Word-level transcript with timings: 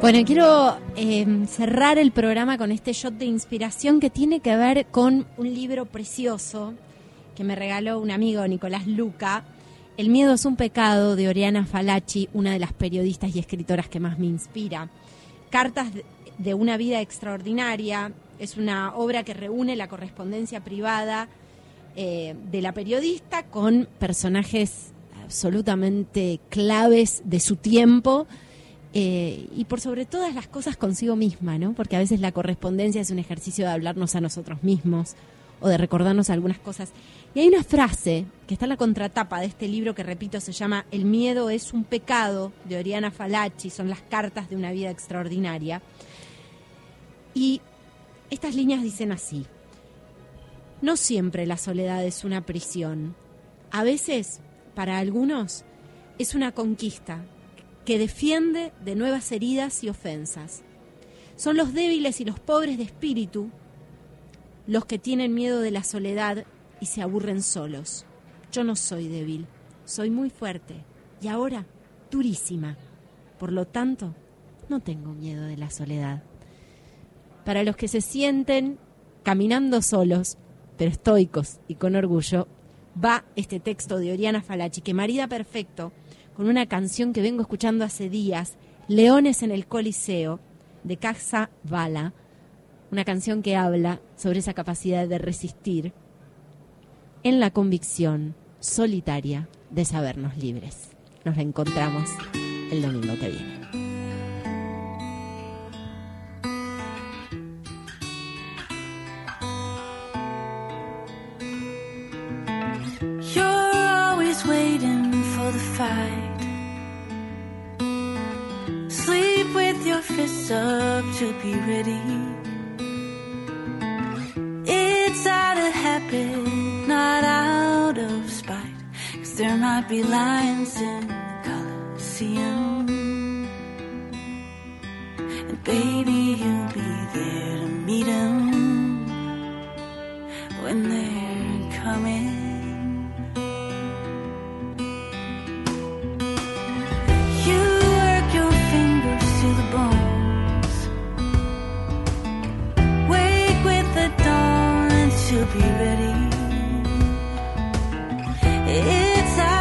Bueno, 0.00 0.26
quiero 0.26 0.78
em, 0.96 1.46
cerrar 1.46 1.98
el 1.98 2.10
programa 2.10 2.56
con 2.56 2.72
este 2.72 2.94
shot 2.94 3.14
de 3.14 3.26
inspiración 3.26 4.00
que 4.00 4.08
tiene 4.08 4.40
que 4.40 4.56
ver 4.56 4.86
con 4.86 5.26
un 5.36 5.54
libro 5.54 5.84
precioso 5.84 6.72
que 7.36 7.44
me 7.44 7.54
regaló 7.54 8.00
un 8.00 8.10
amigo, 8.10 8.46
Nicolás 8.48 8.86
Luca. 8.86 9.44
El 9.96 10.08
miedo 10.08 10.34
es 10.34 10.44
un 10.44 10.56
pecado 10.56 11.16
de 11.16 11.28
Oriana 11.28 11.66
Falachi, 11.66 12.28
una 12.32 12.52
de 12.52 12.58
las 12.58 12.72
periodistas 12.72 13.34
y 13.34 13.38
escritoras 13.38 13.88
que 13.88 14.00
más 14.00 14.18
me 14.18 14.26
inspira. 14.26 14.88
Cartas 15.50 15.88
de 16.38 16.54
una 16.54 16.76
vida 16.76 17.00
extraordinaria 17.00 18.12
es 18.38 18.56
una 18.56 18.94
obra 18.94 19.24
que 19.24 19.34
reúne 19.34 19.76
la 19.76 19.88
correspondencia 19.88 20.64
privada 20.64 21.28
eh, 21.96 22.34
de 22.50 22.62
la 22.62 22.72
periodista 22.72 23.42
con 23.42 23.88
personajes 23.98 24.92
absolutamente 25.22 26.40
claves 26.48 27.22
de 27.24 27.40
su 27.40 27.56
tiempo 27.56 28.26
eh, 28.94 29.48
y 29.54 29.64
por 29.66 29.80
sobre 29.80 30.06
todas 30.06 30.34
las 30.34 30.48
cosas 30.48 30.76
consigo 30.76 31.14
misma, 31.14 31.58
¿no? 31.58 31.74
Porque 31.74 31.96
a 31.96 32.00
veces 32.00 32.20
la 32.20 32.32
correspondencia 32.32 33.00
es 33.00 33.10
un 33.10 33.18
ejercicio 33.18 33.66
de 33.66 33.72
hablarnos 33.72 34.14
a 34.14 34.20
nosotros 34.20 34.62
mismos 34.62 35.14
o 35.60 35.68
de 35.68 35.78
recordarnos 35.78 36.30
algunas 36.30 36.58
cosas. 36.58 36.92
Y 37.34 37.40
hay 37.40 37.48
una 37.48 37.62
frase 37.62 38.24
que 38.46 38.54
está 38.54 38.66
en 38.66 38.70
la 38.70 38.76
contratapa 38.76 39.40
de 39.40 39.46
este 39.46 39.68
libro 39.68 39.94
que, 39.94 40.02
repito, 40.02 40.40
se 40.40 40.52
llama 40.52 40.86
El 40.90 41.04
miedo 41.04 41.50
es 41.50 41.72
un 41.72 41.84
pecado, 41.84 42.52
de 42.64 42.78
Oriana 42.78 43.10
Falachi, 43.10 43.70
son 43.70 43.88
las 43.88 44.00
cartas 44.00 44.50
de 44.50 44.56
una 44.56 44.72
vida 44.72 44.90
extraordinaria. 44.90 45.82
Y 47.34 47.60
estas 48.30 48.54
líneas 48.54 48.82
dicen 48.82 49.12
así, 49.12 49.46
no 50.82 50.96
siempre 50.96 51.46
la 51.46 51.58
soledad 51.58 52.04
es 52.04 52.24
una 52.24 52.46
prisión, 52.46 53.14
a 53.70 53.84
veces, 53.84 54.40
para 54.74 54.98
algunos, 54.98 55.64
es 56.18 56.34
una 56.34 56.52
conquista 56.52 57.24
que 57.84 57.98
defiende 57.98 58.72
de 58.84 58.96
nuevas 58.96 59.30
heridas 59.30 59.84
y 59.84 59.88
ofensas. 59.88 60.62
Son 61.36 61.56
los 61.56 61.72
débiles 61.72 62.20
y 62.20 62.24
los 62.24 62.40
pobres 62.40 62.78
de 62.78 62.84
espíritu 62.84 63.50
los 64.70 64.84
que 64.84 65.00
tienen 65.00 65.34
miedo 65.34 65.58
de 65.58 65.72
la 65.72 65.82
soledad 65.82 66.44
y 66.80 66.86
se 66.86 67.02
aburren 67.02 67.42
solos. 67.42 68.06
Yo 68.52 68.62
no 68.62 68.76
soy 68.76 69.08
débil, 69.08 69.48
soy 69.84 70.10
muy 70.10 70.30
fuerte 70.30 70.84
y 71.20 71.26
ahora 71.26 71.66
durísima. 72.08 72.76
Por 73.36 73.50
lo 73.50 73.66
tanto, 73.66 74.14
no 74.68 74.78
tengo 74.78 75.12
miedo 75.12 75.42
de 75.42 75.56
la 75.56 75.70
soledad. 75.70 76.22
Para 77.44 77.64
los 77.64 77.74
que 77.74 77.88
se 77.88 78.00
sienten 78.00 78.78
caminando 79.24 79.82
solos, 79.82 80.38
pero 80.78 80.92
estoicos 80.92 81.58
y 81.66 81.74
con 81.74 81.96
orgullo, 81.96 82.46
va 82.94 83.24
este 83.34 83.58
texto 83.58 83.98
de 83.98 84.12
Oriana 84.12 84.40
Falachi, 84.40 84.82
que 84.82 84.94
marida 84.94 85.26
perfecto 85.26 85.90
con 86.36 86.46
una 86.46 86.66
canción 86.66 87.12
que 87.12 87.22
vengo 87.22 87.42
escuchando 87.42 87.84
hace 87.84 88.08
días, 88.08 88.56
Leones 88.86 89.42
en 89.42 89.50
el 89.50 89.66
Coliseo, 89.66 90.38
de 90.84 90.96
Casa 90.96 91.50
Bala, 91.64 92.14
una 92.90 93.04
canción 93.04 93.42
que 93.42 93.56
habla 93.56 94.00
sobre 94.16 94.40
esa 94.40 94.54
capacidad 94.54 95.06
de 95.06 95.18
resistir 95.18 95.92
en 97.22 97.40
la 97.40 97.50
convicción 97.50 98.34
solitaria 98.58 99.48
de 99.70 99.84
sabernos 99.84 100.36
libres. 100.36 100.90
Nos 101.24 101.36
reencontramos 101.36 102.10
el 102.72 102.82
domingo 102.82 103.14
que 103.18 103.28
viene. 103.28 103.60
fists 120.02 120.50
up 120.50 121.04
to 121.18 121.32
be 121.42 121.54
ready. 121.54 122.49
There 129.40 129.56
might 129.56 129.88
be 129.88 130.02
lions 130.02 130.76
in 130.76 131.06
the 131.06 131.14
Colosseum. 131.44 132.86
And 135.48 135.64
baby, 135.64 136.20
you'll 136.42 136.72
be 136.74 136.90
there 137.14 137.56
to 137.62 137.68
meet 137.86 138.04
them 138.04 139.08
when 140.62 140.78
they're 140.90 141.80
coming. 141.80 142.49
It's 158.92 159.59